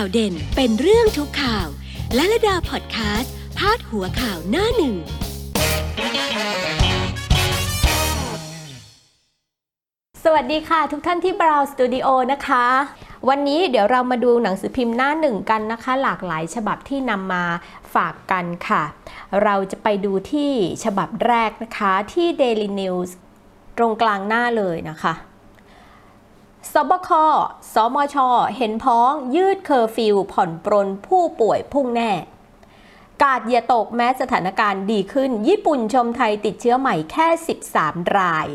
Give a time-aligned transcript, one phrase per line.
[0.00, 1.68] ข่าวเด่นเป็นเรื่องทุกข่าว
[2.14, 4.96] และระดาพอดแคสต์พาดหัวข่าวหน้าหนึ่ง
[10.24, 12.64] สวัสดีค่ะ ทุกท่านที่ Brown Studio นะคะ
[13.28, 17.44] วันนี้เดี๋ยวเรามาดูหนังสือพิมพ์หน้าหนึ่งกันนะคะ หลากหลายฉบับที่นำมา
[17.94, 18.82] ฝากกันค่ะ
[19.42, 20.52] เราจะไปดูที่
[20.84, 23.10] ฉบับแรกนะคะที่ Daily News
[23.76, 25.14] ตรงกลางหน้าเลยนะคะ
[26.72, 27.10] สบค
[27.74, 28.16] สมช
[28.56, 32.12] เห็นพ้องยืดเคอร์ฟิวผ่อนปรนผู้ป่วยพุ่งแน่
[33.22, 37.28] การ์ดอย่าตกแม้สถานการณ์ดีขึ้น ญี่ปุ่นชมไทยติดเชื้อใหม่แค่
[37.72, 38.48] 13 ราย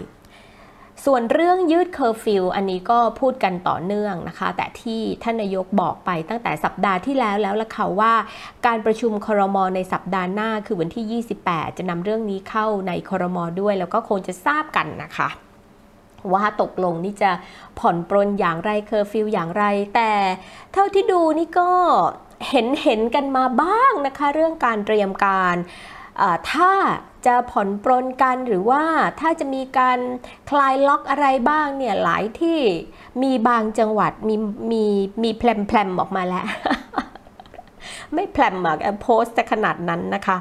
[1.06, 8.14] ส่วนเรื่องยืดเคอร์ฟิวอันนี้ก็พูดกันต่อเนื่องนะคะ แต่ที่ท่านนายกบอกไปตั้งแต่สัปดาห์ที่แล้วแล้วละค่ะว่า
[8.66, 15.30] การประชุมครมในสัปดาห์หน้าคือวันที่ 28 จะนำเรื่องนี้เข้าในครมด้วย แล้วก็คงจะทราบกันนะคะ
[16.34, 17.32] ว่าตกลงนี่จะ
[17.80, 19.64] ผ่อนปรนอย่างไรเคอร์ฟิวอย่างไร
[19.96, 20.12] แต่
[20.74, 21.72] เท่าที่ดูนี่ก็
[22.50, 25.56] เห็นเห็นกันมาบ้างนะคะ เรื่องการเตรียมการ
[26.52, 26.72] ถ้า
[27.26, 28.84] จะผ่อนปรนกันหรือว่า
[29.20, 30.00] ถ้าจะมีการ
[30.50, 32.60] คลายล็อกอะไรบ้างเนี่ยหลายที่
[33.24, 34.36] มีบางจังหวัดมี
[34.72, 34.84] มี
[35.24, 36.46] มีแพลมแพลมออกมาแล้ว
[38.14, 40.38] ไม่แพลมอะโผล่ซะขนาดนั้นนะคะ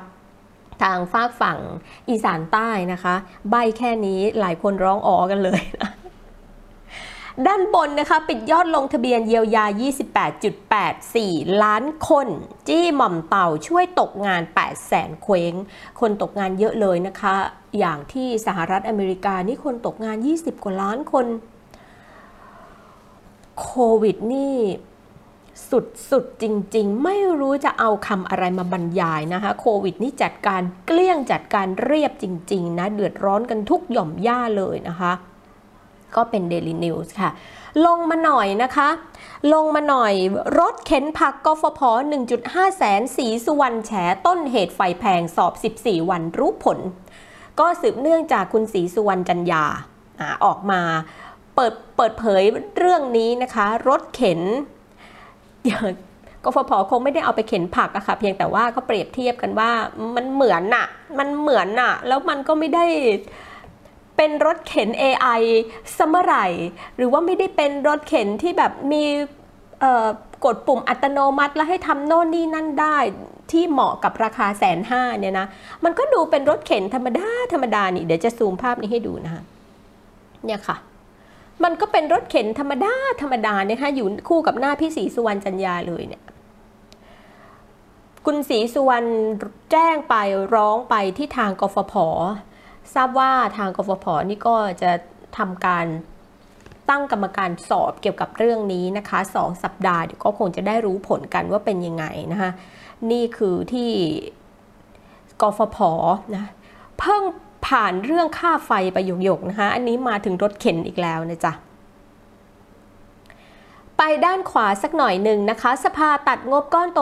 [0.82, 1.58] ทางฟากฝั่ง
[2.08, 3.14] อีสานใต้นะคะ
[3.50, 5.90] ใบแค่นี้หลายคนร้องอ๋อกันเลยนะ
[7.46, 9.64] ด้านบนนะคะ ปิดยอดลงทะเบียนเยียวยา
[10.84, 12.28] 28.84 ล้านคน
[12.68, 15.54] จี้หม่อมเต่าช่วยตกงาน 8 แสนเคว้ง
[16.00, 17.34] คนตกงานเยอะเลยนะคะ
[17.78, 21.26] อย่างที่สหรัฐอเมริกานี่คนตกงาน 20 กว่าล้านคน
[23.60, 23.70] โค
[24.02, 24.56] วิดนี่
[25.68, 26.44] สุดสุดจ
[26.76, 35.12] ริงๆ ไม่รู้จะเอาคำอะไรมาบรรยายนะคะ โควิดนี่จัดการเกลี้ยงจัดการเรียบจริง ๆ นะ เดือดร้อนกันทุกหย่อมย่าเลยนะคะ
[36.16, 37.30] ก็เป็น Daily News ค่ะ
[37.86, 38.88] ลงมาหน่อยนะคะ
[39.54, 40.14] ลงมาหน่อย
[40.58, 41.80] รถเข็นผักกฟผ
[42.30, 43.92] 1.5 แสนสีสุวรรณแฉ
[44.26, 46.78] ต้นเหตุไฟแพงสอบ 14 วันรู้ผล
[47.60, 49.64] ก็สืบเนื่องจากคุณศรีสุวรรณจันยา
[50.20, 50.80] อาออกมา
[51.54, 52.42] เปิดเปิดเผย
[52.78, 54.40] เรื่องนี้นะคะ รถเข็น
[56.44, 59.70] กฟผคงไม่ได้เอาไปเข็นผักอะค่ะ เพียงแต่ว่าเขาเปรียบเทียบกันว่า
[60.16, 60.86] มันเหมือนน่ะ
[61.18, 62.84] มันเหมือนน่ะ แล้วมันก็ไม่ได้
[64.16, 65.40] เป็นรถเข็น AI
[65.98, 66.46] สมอไหร่
[66.96, 69.04] หรือว่าไม่ได้เป็นรถเข็นที่แบบมี
[70.44, 72.98] กดปุ่มอัตโนมัติแล้วให้ทำโน่นนี่นั่นได้
[73.52, 75.46] ที่เหมาะกับราคาแสนห้าเนี่ยนะ
[75.84, 79.42] มันก็ดูเป็นรถเข็นธรรมดา ธรรมดานี่ เดี๋ยวจะซูมภาพนี้ให้ดูนะคะ
[80.44, 80.76] เนี่ยค่ะ
[81.64, 86.22] มันก็เป็นรถเข็นธรรมดาธรรมดาเนี่ยค่ะอยู่คู่กับหน้าพี่ศรีสุวรรณจันยาเลยเนี่ย
[88.26, 89.08] คุณศรีสุวรรณ
[89.72, 90.14] แจ้งไป
[90.54, 91.94] ร้องไปที่ทางกฟผ
[92.94, 94.90] ทราบว่าทางกฟผนี่ก็จะ
[95.38, 95.86] ทำการ
[96.90, 102.50] ตั้งกรรมการสอบเกี่ยวกับเรื่องนี้นะคะสองสัปดาห์เดี๋ยวก็คงจะได้รู้ผลกันว่าเป็นยังไงนะคะ
[103.10, 103.90] นี่คือที่
[105.40, 105.78] กฟผ
[106.36, 106.44] นะ
[106.98, 107.22] เพิ่ง
[107.70, 111.52] ผ่านเรื่องค่าไฟไปหยกๆนะคะ อันนี้มาถึงรถเข็นอีกแล้วนะจ๊ะ
[113.96, 117.00] ไปด้านขวาสักหน่อยหนึ่งนะคะ สภาตัดงบก้อนโต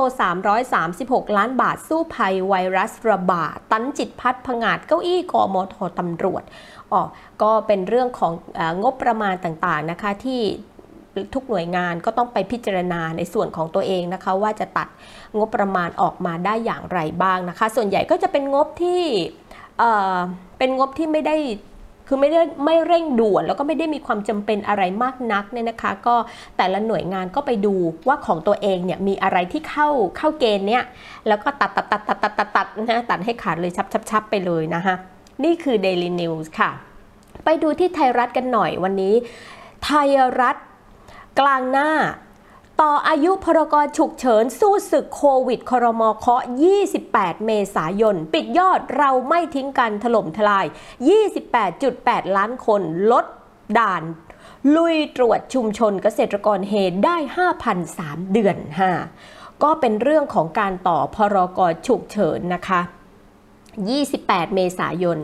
[0.68, 6.42] 336 ล้านบาทสู้ภัยไวรัสระบาดตันจิตพัฒผงาดเก้าอี้กอมทตำรวจ
[6.92, 7.02] อ๋อ
[7.42, 8.32] ก็เป็นเรื่องของ
[8.82, 10.40] งบประมาณต่างๆนะคะที่
[11.34, 14.88] ทุกหน่วยงานก็ต้องไปพิจารณาในส่วนของตัวเองนะคะ ว่าจะตัด
[15.38, 19.02] งบประมาณออกมาได้อย่างไรบ้างนะคะ ส่วนใหญ่ก็จะเป็นงบที่
[20.58, 21.36] เป็นงบที่ไม่ได้
[22.10, 26.16] คือไม่ได้ไม่เร่งด่วนแล้วก็ไม่ได้มีความจำเป็นอะไรมากนักเนี่ยนะคะ ก็
[26.56, 27.74] แต่ละหน่วยงานก็ไปดู
[28.08, 30.84] ว่าของตัวเองเนี่ยมีอะไรที่เข้าเข้าเกณฑ์เนี่ย
[31.28, 34.94] แล้วก็ตัดตัดตัดตัดตัดตัดตัดนะตัดให้ขาดเลยชับชับชับไปเลยนะคะ
[35.44, 36.70] นี่คือ Daily News ค่ะ
[37.44, 39.14] ไปดูที่ไทยรัฐกันหน่อยวันนี้
[39.84, 40.56] ไทยรัฐ
[41.40, 41.90] กลางหน้า
[42.84, 46.42] ต่ออายุพรกรฉุกเฉินสู้ศึกโควิดครมเคาะ
[46.94, 50.66] 28 เมษายน ปิดยอดเราไม่ทิ้งกันถล่มทลาย
[51.50, 52.82] 28.8 ล้านคน
[53.12, 53.24] ลด
[53.78, 54.02] ด่าน
[54.74, 57.16] ลุยตรวจชุมชนเกษตรกรเหตุได้
[57.74, 58.56] 5,003 เดือน
[59.10, 62.80] 5ก็เป็นเรื่องของการต่อพรกรฉุกเฉินนะคะ
[63.68, 65.18] 28 เมษายน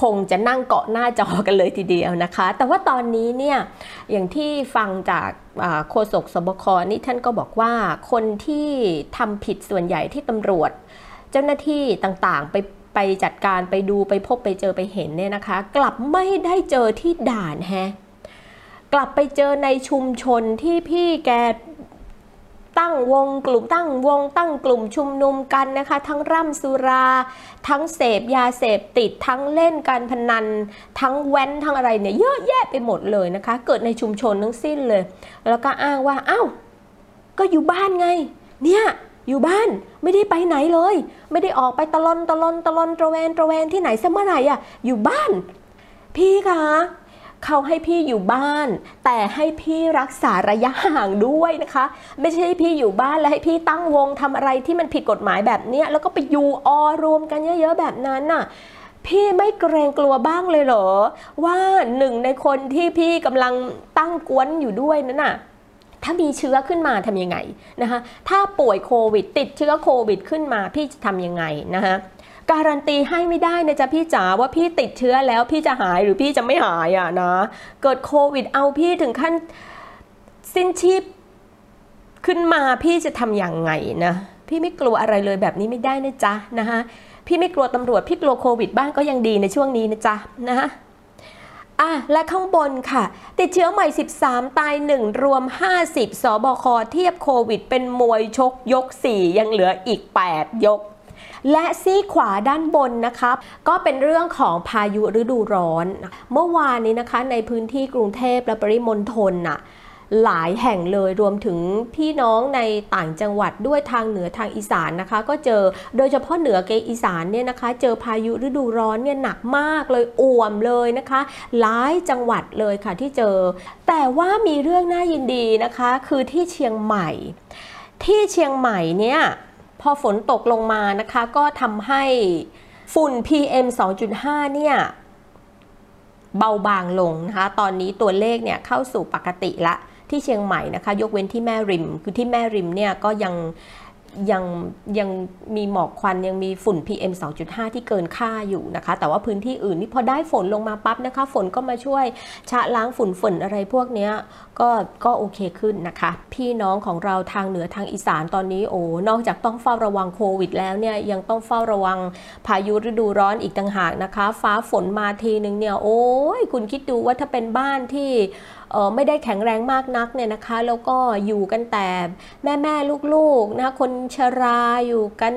[0.00, 3.58] คงจะนั่งเกาะหน้าจอกันเลยทีเดียวนะคะ แต่ว่าตอนนี้เนี่ย
[4.10, 5.30] อย่างที่ฟังจาก
[5.90, 7.72] โฆษกสบคนี่ท่านก็บอกว่า
[8.10, 8.68] คนที่
[9.16, 10.70] ทำผิดส่วนใหญ่ที่ตำรวจ
[11.30, 12.56] เจ้าหน้าที่ต่างๆไป
[12.94, 17.90] ไปจัดการไปดูไปพบไปเจอไปเห็นเนี่ยนะคะ กลับไม่ได้เจอที่ด่านแฮะ
[18.92, 21.30] กลับไปเจอในชุมชนที่พี่แก
[22.78, 27.06] ตั้งวงกลุ่มตั้งวงตั้งกลุ่มชุมนุมกันนะคะ ทั้งร่ำสุรา
[27.68, 30.46] ทั้งเสพยาเสพติดทั้งเล่นการพนัน
[31.00, 35.02] ทั้งแว้นทั้งอะไรเนี่ยเยอะแยะไปหมดเลยนะคะ เกิดในชุมชนทั้งสิ้นเลย
[35.48, 36.46] แล้วก็อ้างว่าอ้าว
[37.38, 38.08] ก็อยู่บ้านไง
[38.64, 38.84] เนี่ย
[39.28, 39.68] อยู่บ้าน
[40.02, 40.94] ไม่ได้ไปไหนเลย
[41.30, 45.30] ไม่ได้ออกไปตะลอนตะลอนตะลอนตระเวนตระเวนที่ไหนซะเมื่อไหร่อะอยู่บ้าน
[46.16, 46.62] พี่คะ
[47.44, 48.68] เขาให้พี่อยู่บ้าน
[49.04, 51.84] แต่ให้พี่รักษาระยะห่างด้วยนะคะ
[52.20, 58.44] ไม่ใช่ให้พี่อยู่บ้านแล้วให้พี่ตั้งวงทำอะไรที่มันผิดกฎหมายแบบเนี้ยแล้วก็ไปอยู่ออรวมกันเยอะๆแบบนั้นน่ะ
[59.06, 60.86] พี่ไม่เกรงกลัวบ้างเลยเหรอ
[61.44, 61.56] ว่า
[61.98, 63.54] หนึ่งในคนที่พี่กำลัง
[63.98, 65.34] ตั้งกวนอยู่ด้วยนั่นน่ะ
[66.02, 67.36] ถ้ามีเชื้อขึ้นมาทำยังไง
[67.82, 67.98] นะคะ
[68.28, 71.44] ถ้าป่วยโควิด ติดเชื้อโควิดขึ้นมาพี่จะทำยังไง
[71.74, 71.94] นะคะ
[72.50, 77.32] การันตีให้ไม่ได้นะจ๊ะพี่จ๋าว่าพี่ติดเชื้อแล้วพี่จะหายหรือพี่จะไม่หายอะนะ
[77.82, 79.34] เกิดโควิดเอาพี่ถึงขั้น
[80.54, 81.02] สิ้นชีพ
[82.26, 83.72] ขึ้นมาพี่จะทำอย่างไง
[84.04, 84.14] นะ
[84.48, 86.78] พี่ไม่กลัวอะไรเลยแบบนี้ไม่ได้นะจ๊ะนะคะ
[87.26, 90.14] พี่ไม่กลัวตำรวจพี่กลัวโควิดบ้างก็ยังดีในช่วงนี้นะจ๊ะ
[90.48, 90.68] นะคะ
[91.80, 93.04] อะและข้างบนค่ะ
[93.40, 93.86] ติดเชื้อใหม่
[94.22, 95.42] 13 ตาย 1 รวม
[95.82, 100.00] 50 สบคเทียบโควิด เป็นมวยชกยก 4 ยังเหลืออีก
[100.34, 100.80] 8 ยก
[101.52, 103.32] และซีขวาด้านบนนะคะ
[103.68, 105.86] ก็เป็นเรื่องของพายุฤดูร้อน
[106.32, 109.60] เมื่อวานนี้นะคะในพื้นที่กรุงเทพและปริมณฑลน่ะ
[110.24, 111.58] หลายแห่งเลยรวมถึง
[111.94, 112.60] พี่น้องใน
[112.94, 115.62] ต่างจังหวัดด้วยทางเหนือทางอีสานนะคะ ก็เจอ
[115.96, 121.20] โดยเฉพาะเหนือเกอีสานเนี่ยนะคะ เจอพายุฤดูร้อนเนี่ยหนักมากเลยอ่วมเลยนะคะ
[121.60, 123.36] หลายจังหวัดเลยค่ะที่เจอ
[123.88, 127.08] แต่ว่ามีเรื่องน่ายินดีนะคะ คือที่เชียงใหม่
[128.04, 129.20] ที่เชียงใหม่เนี่ย
[129.80, 132.04] พอฝนตกลงมานะคะ ก็ทำให้
[132.94, 133.66] ฝุ่น PM
[134.10, 134.76] 2.5 เนี่ย
[136.38, 139.74] เบาบางลงนะคะ ตอนนี้ตัวเลขเนี่ยเข้าสู่ปกติละ
[140.10, 143.34] ที่เชียงใหม่นะคะ ยกเว้นที่แม่ริม คือที่แม่ริมเนี่ยก็ยัง
[144.30, 144.44] ยัง
[144.98, 145.08] ยัง
[145.56, 147.12] มีหมอกควันยังมีฝุ่น PM
[147.44, 152.04] 2.5 ที่เกินค่าอยู่นะคะ แต่ว่าพื้นที่อื่นนี่พอได้ฝนลงมาปั๊บนะคะ ฝนก็มาช่วย
[152.50, 154.12] ชะล้างฝุ่นฝนอะไรพวกเนี้ย
[154.60, 154.70] ก็
[155.04, 161.98] ก็โอเคขึ้นนะคะ พี่น้องของเราทางเหนือทางอีสานตอนนี้โอ้นอกจากต้องเฝ้าระวังโควิด แล้วเนี่ยยังต้องเฝ้าระวัง
[162.46, 166.02] พายุฤดูร้อนอีกต่างหากนะคะ ฟ้าฝนมาทีนึงเนี่ยโอ้
[166.38, 168.10] ยคุณคิดดูว่าถ้าเป็นบ้านที่
[168.94, 170.96] ไม่ได้แข็งแรงมากนักเนี่ยนะคะ แล้วก็
[171.26, 171.88] อยู่กันแต่
[172.44, 172.74] แม่แม่
[173.14, 175.34] ลูกๆนะคนชราอยู่กัน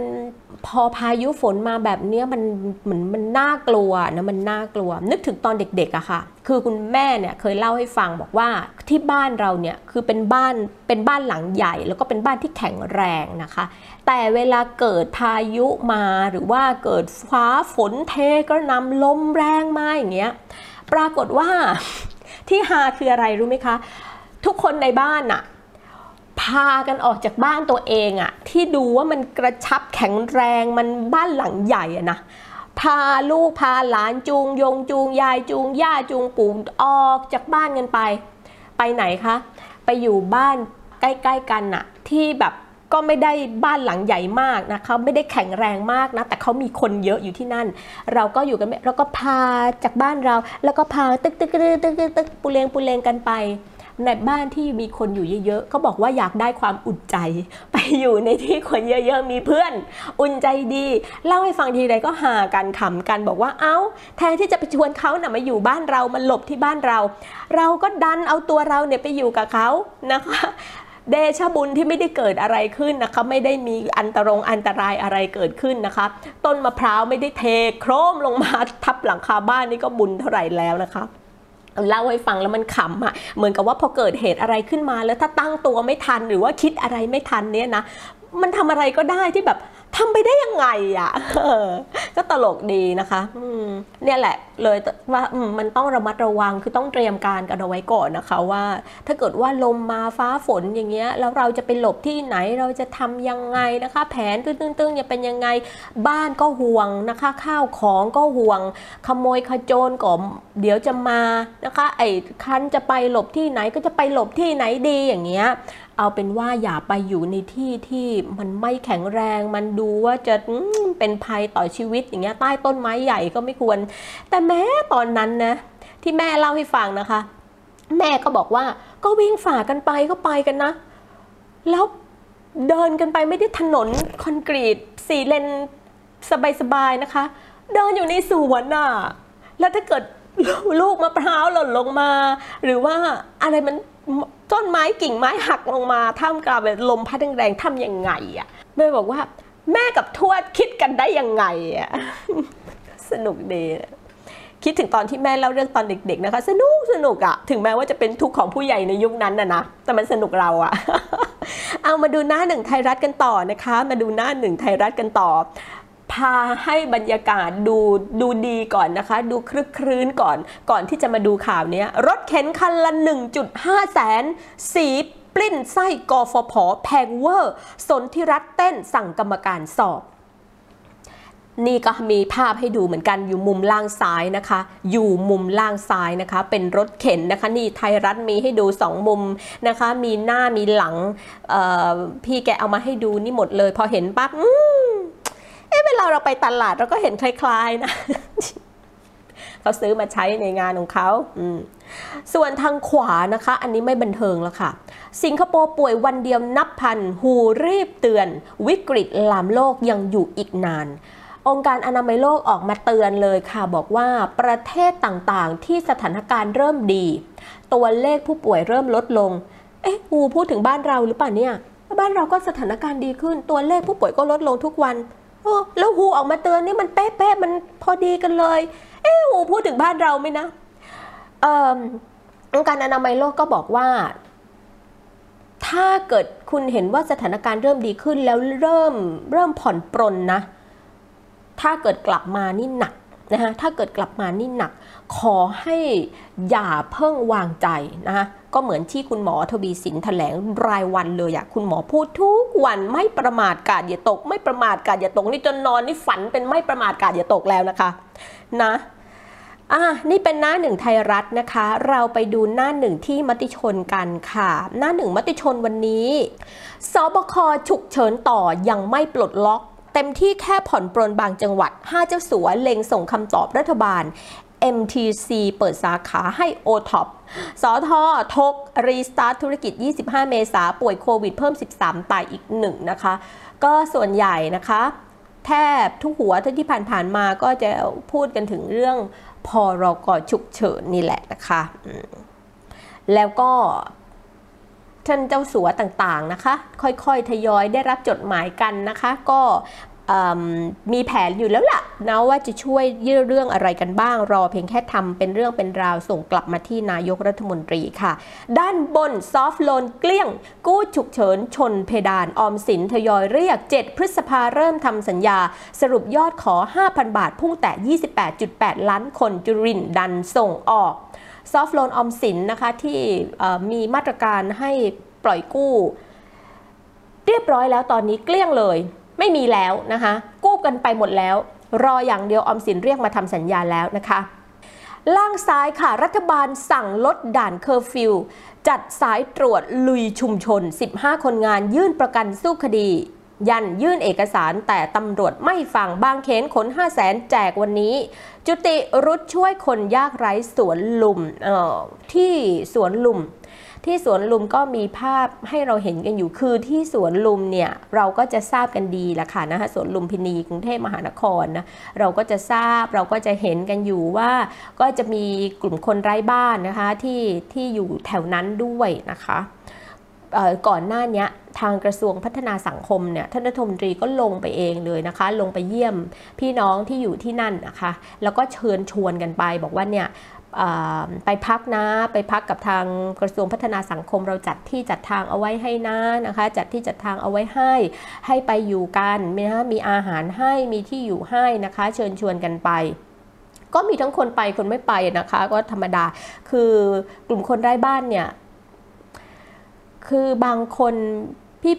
[0.68, 2.42] พอพายุฝนมาแบบเนี้ยมัน
[2.84, 8.50] เหมือนมันน่ากลัวนะมันน่ากลัว นึกถึงตอนเด็กๆอะค่ะ คือคุณแม่เนี่ยเคยเล่าให้ฟังบอกว่า
[8.90, 10.54] ที่บ้านเราเนี่ยคือเป็นบ้าน
[10.88, 13.66] เป็นบ้านหลังใหญ่ แล้วก็เป็นบ้านที่แข็งแรงนะคะ
[14.08, 18.16] แต่เวลาเกิดพายุมาหรือว่าเกิดฟ้าฝนเท
[18.50, 20.32] กระนำลมแรงมาอย่างเงี้ย
[20.94, 21.50] ปรากฏว่า
[22.50, 23.76] ที่ฮาคืออะไรรู้ไหมคะ
[24.46, 25.42] ทุกคนในบ้านอะ
[26.42, 32.18] พากันออกจากบ้านตัวเองอะที่ดูว่ามันกระชับแข็งแรงมันบ้านหลังใหญ่อะนะ
[32.80, 33.00] พา
[33.32, 38.00] ลูกพาหลานจูง ยงจูงยายจูงย่าจูงปู่ออกจากบ้านกันไป
[38.78, 39.36] ไปไหนคะ
[39.86, 40.58] ไปอยู่บ้าน
[41.02, 42.54] ใกล้ ๆ กันน่ะ ที่แบบ
[42.94, 43.34] ก็ไม่ได้
[43.66, 47.68] บ้านหลังใหญ่มากนะคะไม่ได้แข็งแรงมากนะ แต่เขามีคนเยอะอยู่ที่นั่น
[48.14, 49.40] เราก็อยู่กันเราก็พา
[49.84, 53.32] จากบ้านเรา แล้วก็พาตึกตึกตึกตึกตึกตึกปูเลงปูเลงกันไป
[54.06, 57.18] ในบ้านที่มีคนอยู่เยอะๆเขาบอกว่าอยากได้ความอุ่นใจ
[57.72, 59.74] ไปอยู่ในที่คนเยอะๆมีเพื่อน
[60.22, 60.86] อุ่นใจดี
[61.26, 63.76] เล่าให้ฟังทีไรก็หากันขำกันบอกว่าเอ้า
[64.18, 67.00] แทนที่จะไปชวนเขานะ่ะมาอยู่บ้านเรามาหลบที่บ้านเรา
[67.56, 69.68] เราก็ดันเอาตัวเราเนี่ยไปอยู่กับเขา
[70.12, 70.42] นะคะ
[71.12, 76.06] เดชะบุญที่ไม่ได้เกิดอะไรขึ้นนะคะไม่ได้มีอันตรงอันตรายอะไรเกิดขึ้นนะคะ
[76.46, 77.44] ต้นมะพร้าวไม่ได้เท
[77.82, 78.52] โครมลงมา
[78.84, 81.04] ทับหลังคาบ้านนี่ก็บุญเท่าไหร่แล้วนะคะ
[81.88, 87.84] เล่าให้ฟังแล้วมันขำอะเหมือนกับว่าพอเกิดเหตุอะไรขึ้นมาแล้วถ้าตั้งตัวไม่ทันหรือว่าคิดอะไรไม่ทันเนี่ยนะ
[88.42, 89.60] มันทำอะไรก็ได้ที่แบบ
[89.96, 90.68] ทำไปได้ยังไง
[91.00, 91.12] อะ
[92.16, 93.22] ก็ตลกดีนะคะ
[94.04, 94.78] เนี่ยแหละเลย
[95.14, 95.24] ว่า
[95.58, 98.64] มันต้องระมัดระวังคือต้องเตรียมการกันเอาไว้ก่อนนะคะว่า
[99.08, 105.48] ถ้าเกิดว่าลมมาฟ้าฝนอย่างเงี้ยแล้วเราจะไปหลบที่ไหนเราจะทำยังไงนะคะ แผนตึ้งๆจะเป็นยังไง
[106.08, 108.62] บ้านก็ห่วงนะคะ ข้าวของก็ห่วง
[109.08, 110.14] ขโมยขโจรก็
[110.62, 111.22] เดี๋ยวจะมา
[111.66, 112.10] นะคะ ไอ้
[112.44, 115.48] คันจะไปหลบที่ไหนก็จะไปหลบที่ไหนดีอย่างเงี้ย
[115.98, 120.36] เอาเป็นว่าอย่าไปอยู่ในที่ที่มันไม่แข็งแรง มันดูว่าจะ
[121.00, 123.78] เป็นภัยต่อชีวิตอย่างเงี้ยใต้ต้นไม้ใหญ่ก็ไม่ควร
[124.30, 124.62] แต่แม้
[124.94, 125.54] ตอนนั้นนะ
[126.04, 127.20] ที่แม่เล่าให้ฟังนะคะ
[128.00, 128.64] แม่ก็บอกว่า
[129.04, 130.72] ก็วิ่งฝ่ากันไปก็ไปกันนะ
[131.70, 131.84] แล้ว
[132.70, 133.88] เดินกันไปไม่ได้ถนน
[134.24, 134.78] คอนกรีต
[135.08, 135.46] สี่เลน
[136.62, 137.24] สบายๆนะคะ
[137.74, 138.88] เดินอยู่ในสวนน่ะ
[139.60, 140.04] แล้วถ้าเกิด
[140.82, 142.12] ลูกมะพร้าวหล่นลงมา
[142.64, 142.96] หรือว่า
[143.44, 143.76] อะไรมัน
[144.54, 149.20] ต้นไม้กิ่งไม้หักลงมาท่ามกลางลมพัดแรงๆทำยังไงอะแม่บอกว่า
[149.74, 151.46] แม่กับทวดคิดกันได้ยังไง
[151.78, 151.90] อะ
[153.12, 153.66] สนุกดี
[154.64, 160.74] คิดถึงตอนที่แม่เล่าเรื่องตอนเด็ก ๆ นะคะ สนุกสนุกอะถึงแม้ว่าจะเป็นทุกข์ของผู้ใหญ่ในยุคนั้นนะนะแต่มันสนุกเราอะ
[161.84, 165.30] เอามาดูหน้าหนึ่งไทยรัฐกันต่อนะคะ มาดูหน้าหนึ่งไทยรัฐกันต่อ
[166.18, 167.78] พาให้บรรยากาศดู
[168.22, 170.38] ดูดีก่อนนะคะ ดูคลึกครื้นก่อน
[170.70, 172.92] ก่อนที่จะมาดูข่าวนี้รถเข็นคันละ
[173.44, 174.24] 1.5 แสน
[174.74, 174.88] สี
[175.36, 177.54] ปลิ้นไส้กฟผแพงเวอร์
[177.88, 180.02] สนธิรัตเต้นสั่งกรรมการสอบ
[181.68, 184.60] นี่ก็มีภาพให้ดูเหมือนกันอยู่มุมล่างซ้ายนะคะ
[184.92, 189.22] อยู่มุมล่างซ้ายนะคะ เป็นรถเข็นนะคะ นี่ไทยรัฐมีให้ดูสองมุม
[189.68, 190.96] นะคะ มีหน้ามีหลัง
[192.26, 194.32] พี่แกเอามาให้ดูนี่หมดเลย พอเห็นปั๊บ
[195.70, 197.92] เอ๊ะเวลาเราไปตลาดเราก็เห็นคล้ายๆนะ
[199.62, 201.10] เขาซื้อมาใช้ในงานของเขา
[202.34, 204.72] ส่วนทางขวานะคะ อันนี้ไม่บันเทิงแล้วค่ะ
[205.24, 207.34] สิงคโปร์ป่วยวันเดียวนับพันหู
[207.66, 208.28] รีบเตือน
[208.68, 210.88] วิกฤตลามโลกยังอยู่อีกนาน
[211.48, 214.08] องค์การอนามัยโลกออกมาเตือนเลยค่ะ บอกว่า
[214.40, 217.06] ประเทศต่างๆ ที่สถานการณ์เริ่มดี
[217.74, 219.32] ตัวเลขผู้ป่วยเริ่มลดลง
[219.84, 221.54] เอ๊ะฮูพูดถึงบ้านเราหรือเปล่าเนี่ย
[222.00, 224.96] บ้านเราก็สถานการณ์ดีขึ้น ตัวเลขผู้ป่วยก็ลดลงทุกวัน
[225.78, 227.52] แล้วฮูออกมาเตือนนี่มันเป๊ะๆมัน
[227.84, 228.60] พอดีกันเลย
[229.04, 230.46] เอ้ฮูพูดถึงบ้านเราไหมนะ
[231.42, 231.78] เอ่อ
[232.54, 233.88] องค์การอนามัยโลกก็บอกว่า
[235.68, 238.94] ถ้าเกิดคุณเห็นว่าสถานการณ์เริ่มดีขึ้นแล้วเริ่ม
[239.32, 240.40] เริ่มผ่อนปรนนะ
[241.62, 242.94] ถ้าเกิดกลับมานี่หนัก
[243.32, 244.72] นะคะถ้าเกิดกลับมานี่หนัก
[245.18, 245.78] ขอให้
[246.50, 247.68] อย่าเพิ่งวางใจ
[248.08, 250.36] นะคะก็เหมือนที่คุณหมอทวีสินแถลง
[250.68, 257.90] รายวันเลยอะคุณหมอพูดทุกวันไม่ประมาทกาดอย่าตก ไม่ประมาทกาดอย่าตกนี่จนนอนนี่ฝันเป็นไม่ประมาทกาดอย่าตกแล้วนะคะ
[258.62, 258.74] นะ
[259.74, 266.10] อะนี่เป็นหน้าหนึ่งไทยรัฐนะคะ เราไปดูหน้าหนึ่งที่มติชนกันค่ะ หน้าหนึ่งมติชนวันนี้
[266.92, 267.36] สบค
[267.68, 269.62] ฉุกเฉินต่อยังไม่ปลดล็อก
[270.00, 274.04] เต็มที่แค่ผ่อนปรนบางจังหวัด 5 เจ้าสัวเล็งส่งคำตอบรัฐบาล
[274.76, 277.08] MTC เปิดสาขาให้ o t o p
[277.62, 278.02] สอทอ
[278.36, 278.54] ทก
[278.88, 283.14] รีสตาร์ทธุรกิจ 25 เมษาป่วยโควิดเพิ่ม 13 ตายอีกหนึ่งนะคะ
[283.64, 284.82] ก็ส่วนใหญ่นะคะ
[285.46, 285.52] แท
[285.86, 287.72] บทุกหัวที่ผ่านๆมาก็จะ
[288.12, 288.98] พูดกันถึงเรื่อง
[289.48, 291.62] พอรกฉุกเฉินนี่แหละนะคะ
[293.14, 293.52] แล้วก็
[295.12, 299.42] ท่านเจ้าสัวต่างๆนะคะ ค่อยๆ ทยอยได้รับจดหมายกันนะคะ ก็
[299.87, 308.14] เมีแผนอยู่แล้วล่ะนะว่าจะช่วยยื่นเรื่องอะไรกันบ้าง รอเพียงแค่ทำเป็นเรื่องเป็นราวส่งกลับมาที่นายกรัฐมนตรีค่ะ
[308.60, 310.28] ด้านบนซอฟท์โลนเกลี้ยง
[310.68, 315.40] กู้ฉุกเฉินชนเพดานออมสินทยอยเรียก 7 พฤษภาเริ่มทำสัญญา
[315.82, 316.56] สรุปยอดขอ
[316.88, 318.00] 5,000 บาท พุ่งแต่
[318.38, 320.94] 28.8 ล้านคนจุรินดันส่งออก
[321.52, 323.02] soft loan ออมสินนะคะที่
[323.72, 324.72] มีมาตรการให้
[325.24, 325.74] ปล่อยกู้
[327.28, 328.78] เรียบร้อยแล้วตอนนี้เกลี้ยงเลย
[329.20, 330.14] ไม่มีแล้วนะคะ
[330.46, 331.36] กู้กันไปหมดแล้ว
[331.84, 334.20] รออย่างเดียวออมสินเรียกมาทำสัญญาแล้วนะคะ
[335.16, 338.14] ล่างซ้ายค่ะ รัฐบาลสั่งลดด่านเคอร์ฟิว
[338.68, 340.62] จัดสายตรวจลุยชุมชน
[340.94, 342.90] 15 คนงานยื่นประกันสู้คดี
[343.50, 347.96] ยันยื่นเอกสารแต่ตำรวจไม่ฟังบางเขนขน 5 0 0แสนแจกวันนี้
[348.48, 351.78] จุติรุดช่วยคนยากไร้สวนลุมเอ่อ
[352.14, 352.34] ที่
[352.74, 353.20] สวนลุม
[353.88, 361.66] ที่สวนลุมก็มีภาพให้เราเห็นกันอยู่คือที่สวนลุมเนี่ยเราก็จะทราบกันดีแหละค่ะนะคะสวนลุมพินีกรุงเทพมหานครนะ
[362.00, 364.32] เราก็จะทราบเราก็จะเห็นกันอยู่ว่า
[364.80, 365.24] ก็จะมี
[365.62, 367.22] กลุ่มคนไร้บ้านนะคะที่
[367.54, 369.40] ที่อยู่แถวนั้นด้วยนะคะ
[370.68, 371.26] ก่อนหน้านี้
[371.60, 375.96] ทางกระทรวงพัฒนาสังคมเนี่ยท่านรัฐมนตรีก็ลงไปเองเลยนะคะ ลงไปเยี่ยม
[376.40, 377.92] พี่น้องที่อยู่ที่นั่นนะคะ
[378.24, 380.08] แล้วก็เชิญชวนกันไปบอกว่าเนี่ย
[381.26, 382.86] ไปพักนะ ไปพักกับทาง
[383.22, 387.74] กระทรวงพัฒนาสังคม เราจัดที่จัดทางเอาไว้ให้นะนะคะ จัดที่จัดทางเอาไว้ให้
[388.28, 392.70] ให้ไปอยู่กันนะคะมีอาหารให้มีที่อยู่ให้นะคะ เชิญชวนกันไป
[393.74, 396.06] ก็มีทั้งคนไปคนไม่ไปนะคะ ก็ธรรมดา
[396.50, 396.72] คือ
[397.28, 398.28] กลุ่มคนไร้บ้านเนี่ย
[400.08, 400.96] คือบางคน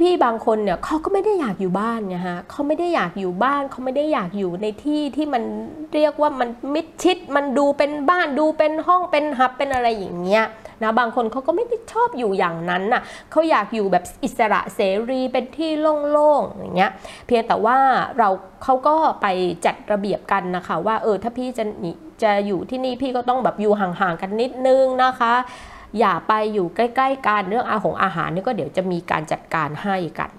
[0.03, 5.43] พี่ๆบางคนเนี่ยเขาก็ไม่ได้อยากอยู่บ้านไงฮะเขาไม่ได้อยากอยู่บ้านเขาไม่ได้อยากอยู่ในที่ที่มัน
[5.95, 10.45] เรียกว่ามันมิดชิด มันดูเป็นบ้านดูเป็นห้องเป็นฮับเป็นอะไรอย่างเงี้ย
[10.83, 14.81] นะบางคนเขาก็ไม่ได้ชอบอยู่อย่างนั้นน่ะเขาอยากอยู่แบบอิสระเส
[15.11, 15.71] รีเป็นที่
[16.11, 16.91] โล่งๆอย่างเงี้ย
[17.27, 17.79] เพียงแต่ว่า
[18.19, 18.29] เรา
[18.65, 19.27] เขาก็ไป
[19.67, 21.65] จัดระเบียบกันนะคะว่าเออถ้าพี่จะ
[22.23, 25.35] จะอยู่ที่นี่พี่ก็ต้องแบบอยู่ห่างๆกันนิดนึงนะคะ
[25.99, 30.31] อย่าไปอยู่ใกล้ๆกันเรื่องอาหงอาหารนี่ก็เดี๋ยวจะมีการจัดการให้กัน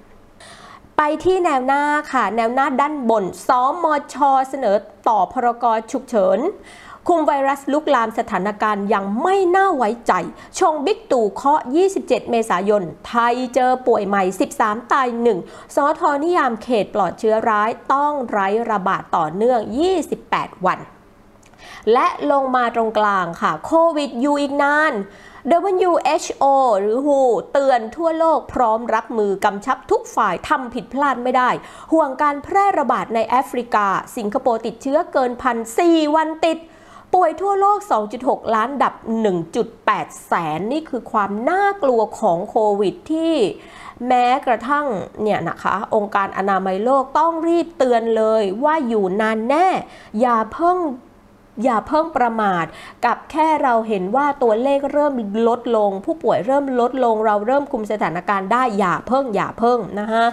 [0.98, 3.50] ไปที่แนวหน้าค่ะ แนวหน้าด้านบนส
[3.84, 4.15] มช
[4.50, 4.75] เสนอ
[5.08, 6.39] ต่อพรกฉุกเฉิน
[7.08, 10.13] คุมไวรัสลุกลามสถานการณ์ยังไม่น่าไว้ใจ
[10.60, 11.62] ชงบิ๊กตู่เคาะ
[11.96, 14.24] 27 เมษายน ไทยเจอป่วยใหม่
[14.58, 15.08] 13 ตาย
[15.41, 19.60] 1 สอทอนิยามเขตปลอดเชื้อร้ายต้องไร้ระบาดต่อเนื่อง
[20.13, 20.79] 28 วัน
[21.94, 24.94] และลงมาตรงกลางค่ะ โควิดอยู่อีกนาน
[25.58, 26.46] WHO
[26.79, 27.12] หรือ WHO
[27.53, 31.50] เตือนทั่วโลกพร้อมรับมือกำชับทุกฝ่ายทำผิดพลาดไม่ได้
[31.91, 33.88] ห่วงการแพร่ระบาดในแอฟริกา
[34.18, 36.58] สิงคโปร์ติดเชื้อเกินพันสี่วันติด
[37.13, 37.79] ป่วยทั่วโลก
[38.18, 38.94] 2.6 ล้านดับ
[39.60, 43.36] 1.8 แสน นี่คือความน่ากลัวของโควิดที่
[44.08, 44.86] แม้กระทั่ง
[45.22, 49.68] เนี่ยนะคะ องค์การอนามัยโลกต้องรีบเตือนเลยว่าอยู่นานแน่
[50.22, 50.77] อย่าเพิ่ง
[51.63, 52.66] อย่าเพิ่งประมาท
[53.06, 55.13] กับแค่เราเห็นว่าตัวเลขเริ่ม
[55.48, 60.25] ลดลง ผู้ป่วยเริ่มลดลง เราเริ่มคุมสถานการณ์ได้อย่าเพิ่งอย่าเพิ่งนะคะ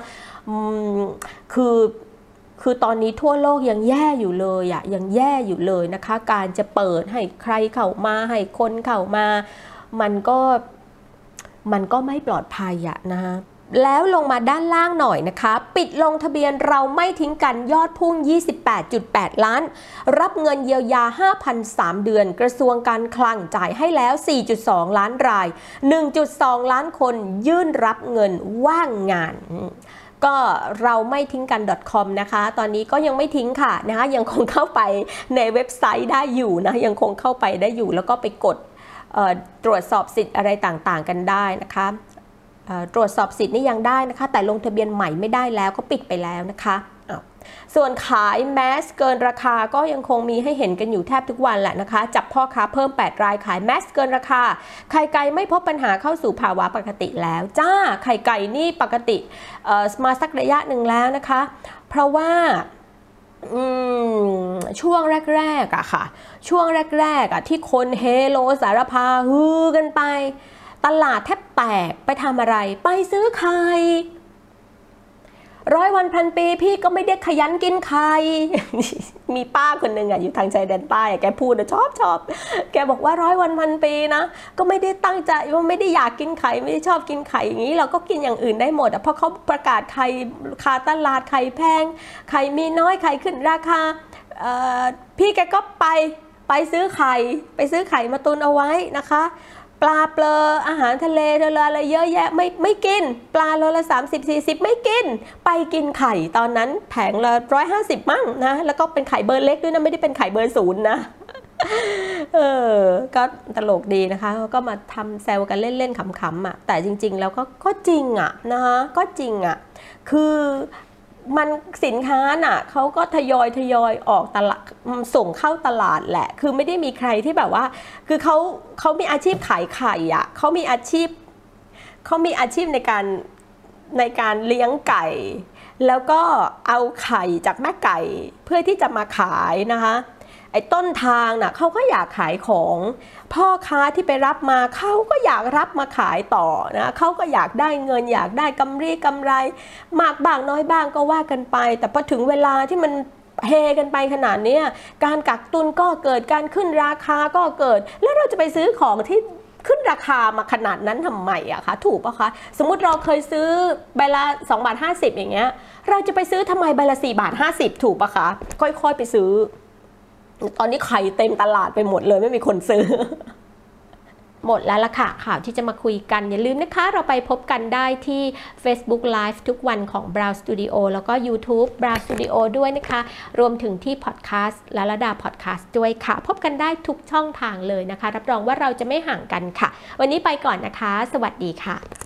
[1.52, 1.76] คือ
[2.62, 9.26] คือตอนนี้ทั่วโลกยังแย่อยู่เลยอะยังแย่อยู่เลยนะคะ การจะเปิดให้ใครเข้ามาให้คนเข้ามา
[10.00, 10.38] มันก็
[11.73, 13.35] มันก็ไม่ปลอดภัยอะนะคะ
[13.82, 18.14] แล้วลงมาด้านล่างหน่อยนะคะ ปิดลงทะเบียนเราไม่ทิ้งกันยอดพุ่ง
[18.78, 19.62] 28.8 ล้าน
[20.18, 21.04] รับเงินเยียวยา
[21.54, 24.14] 5,003 เดือน กระทรวงการคลังจ่ายให้แล้ว
[24.56, 25.46] 4.2 ล้านราย
[26.08, 27.14] 1.2 ล้านคน
[27.46, 28.32] ยื่นรับเงิน
[28.66, 29.35] ว่างงาน
[30.25, 30.37] ก็
[30.82, 34.80] เราไม่ทิ้งกัน .com นะคะ ตอนนี้ก็ยังไม่ทิ้งค่ะนะคะยังคงเข้าไป
[35.37, 38.56] ในเว็บไซต์ได้อยู่นะยังคงเข้าไปได้อยู่แล้วก็ไปกด
[39.64, 41.87] ตรวจสอบสิทธิ์อะไรต่างๆกันได้นะคะ
[42.94, 46.76] ตรวจสอบสิทธิ์นี่ยังได้นะคะ แต่ลงทะเบียนใหม่ไม่ได้แล้วก็ปิดไปแล้วนะคะ
[47.75, 54.42] ส่วนขายแมสเกินราคาก็ยังคงมีให้เห็นกันอยู่แทบทุกวันแหละนะคะ จับพ่อค้าเพิ่ม 8 รายขายแมสเกินราคา
[54.90, 57.73] ไข่ไก่ไม่พบปัญหาเข้าสู่ภาวะปกติแล้ว จ้า
[58.04, 59.18] ไข่ไก่นี่ปกติ
[60.04, 61.40] มาสักระยะหนึ่งแล้วนะคะ
[61.88, 62.30] เพราะว่า
[64.80, 65.00] ช่วง
[65.37, 66.04] แรกๆอะค่ะ
[66.49, 66.66] ช่วง
[67.00, 70.02] แรกๆอะที่คนเฮโลสารพาฮือกันไป
[70.85, 73.61] ตลาดแทบแตกไปทำอะไร ไปซื้อไข่
[75.76, 78.12] ร้อยวันพันปีพี่ก็ไม่ได้ขยันกินไข่
[79.35, 82.18] มีป้าคนหนึ่งอะอยู่ทางชายแดนใต้แกพูดอะชอบชอบ
[82.73, 84.23] แกบอกว่าร้อยวันพันปีนะ
[84.59, 90.06] ก็ไม่ได้ตั้งใจว่าไม่ได้อยากกินไข่ไม่ได้ชอบกินไข่อย่างนี้ เราก็กินอย่างอื่นได้หมดอะเพราะเขาประกาศไข่
[90.62, 91.84] คาตลาดไข่แพง
[92.30, 93.80] ไข่มีน้อยไข่ขึ้นราคา
[95.19, 95.86] พี่แกก็ไป
[96.49, 97.15] ไปซื้อไข่
[97.56, 99.23] ไปซื้อไข่มาตุนเอาไว้นะคะ
[99.82, 100.34] ปลาเปลอ
[100.69, 103.02] อาหารทะเลเรืออะไรเยอะแยะไม่ไม่กิน
[103.34, 105.06] ปลาโลละ 30 40 ไม่กิน
[105.45, 107.32] ไปกินไข่ตอนนั้นแผงละ
[107.73, 110.99] 150มั่งนะ แล้วก็เป็นไข่เบอร์เล็กด้วยนะ ไม่ได้เป็นไข่เบอร์ศูนย์นะ
[112.34, 112.39] เอ
[112.71, 112.76] อ
[113.15, 113.23] ก็
[113.56, 119.56] ตลกดีนะคะก็มาทำแซวกันเล่นๆขำๆอะ แต่จริงๆ แล้วก็ก็จริงอะนะคะก็จริงอะ
[120.10, 120.34] คือ
[121.36, 121.49] มัน
[121.84, 124.62] สินค้าน่ะเขาก็ทยอยทยอยออกตลาด
[125.15, 127.65] ส่งเข้าตลาดแหละ คือไม่ได้มีใครที่แบบว่า
[128.08, 128.36] คือเขา
[128.80, 131.08] เขามีอาชีพขายไข่อะเขามีอาชีพ
[132.06, 133.04] เขามีอาชีพในการ
[133.99, 135.06] ในการเลี้ยงไก่
[135.86, 136.21] แล้วก็
[136.69, 137.99] เอาไข่จากแม่ไก่
[138.45, 139.95] เพื่อที่จะมาขายนะคะ
[140.52, 142.76] ไอ้ต้นทางน่ะเขาก็อยากขายของ
[143.35, 149.32] พ่อค้าที่ไปรับมาเขาก็อยากรับมาขายต่อนะเขาก็อยากได้เงิน อยากได้กำไรกำไร
[150.00, 152.93] มากบ้างน้อยบ้างก็ว่ากันไป แต่พอถึงเวลาที่มัน
[153.47, 154.59] เฮกันไปขนาดนี้
[155.04, 159.21] การกักตุนก็เกิดการขึ้นราคาก็เกิด แล้วเราจะไปซื้อของที่
[159.67, 162.28] ขึ้นราคามาขนาดนั้นทำไมอะคะถูกปะคะ
[162.59, 163.49] สมมติเราเคยซื้อ
[163.97, 165.49] ใบละ2บาท50 อย่างเงี้ย
[165.89, 168.28] เราจะไปซื้อทำไมใบละ4บาท50 ถูกปะคะ
[168.61, 169.30] ค่อยๆไปซื้อ
[170.58, 172.84] ตอนนี้ไข่เต็มตลาดไปหมดเลยไม่มีคนซื้อ
[174.46, 178.22] หมดแล้วล่ะค่ะ ข่าวที่จะมาคุยกัน อย่าลืมนะคะ เราไปพบกันได้ที่
[178.64, 183.00] Facebook Live ทุกวันของ Brow Studio แล้วก็ YouTube Brow Studio ด้วยนะคะ
[183.38, 189.68] รวมถึงที่ Podcast และระดา Podcast ด้วยค่ะ พบกันได้ทุกช่องทางเลยนะคะ รับรองว่าเราจะไม่ห่างกันค่ะ
[190.00, 192.05] วันนี้ไปก่อนนะคะ สวัสดีค่ะ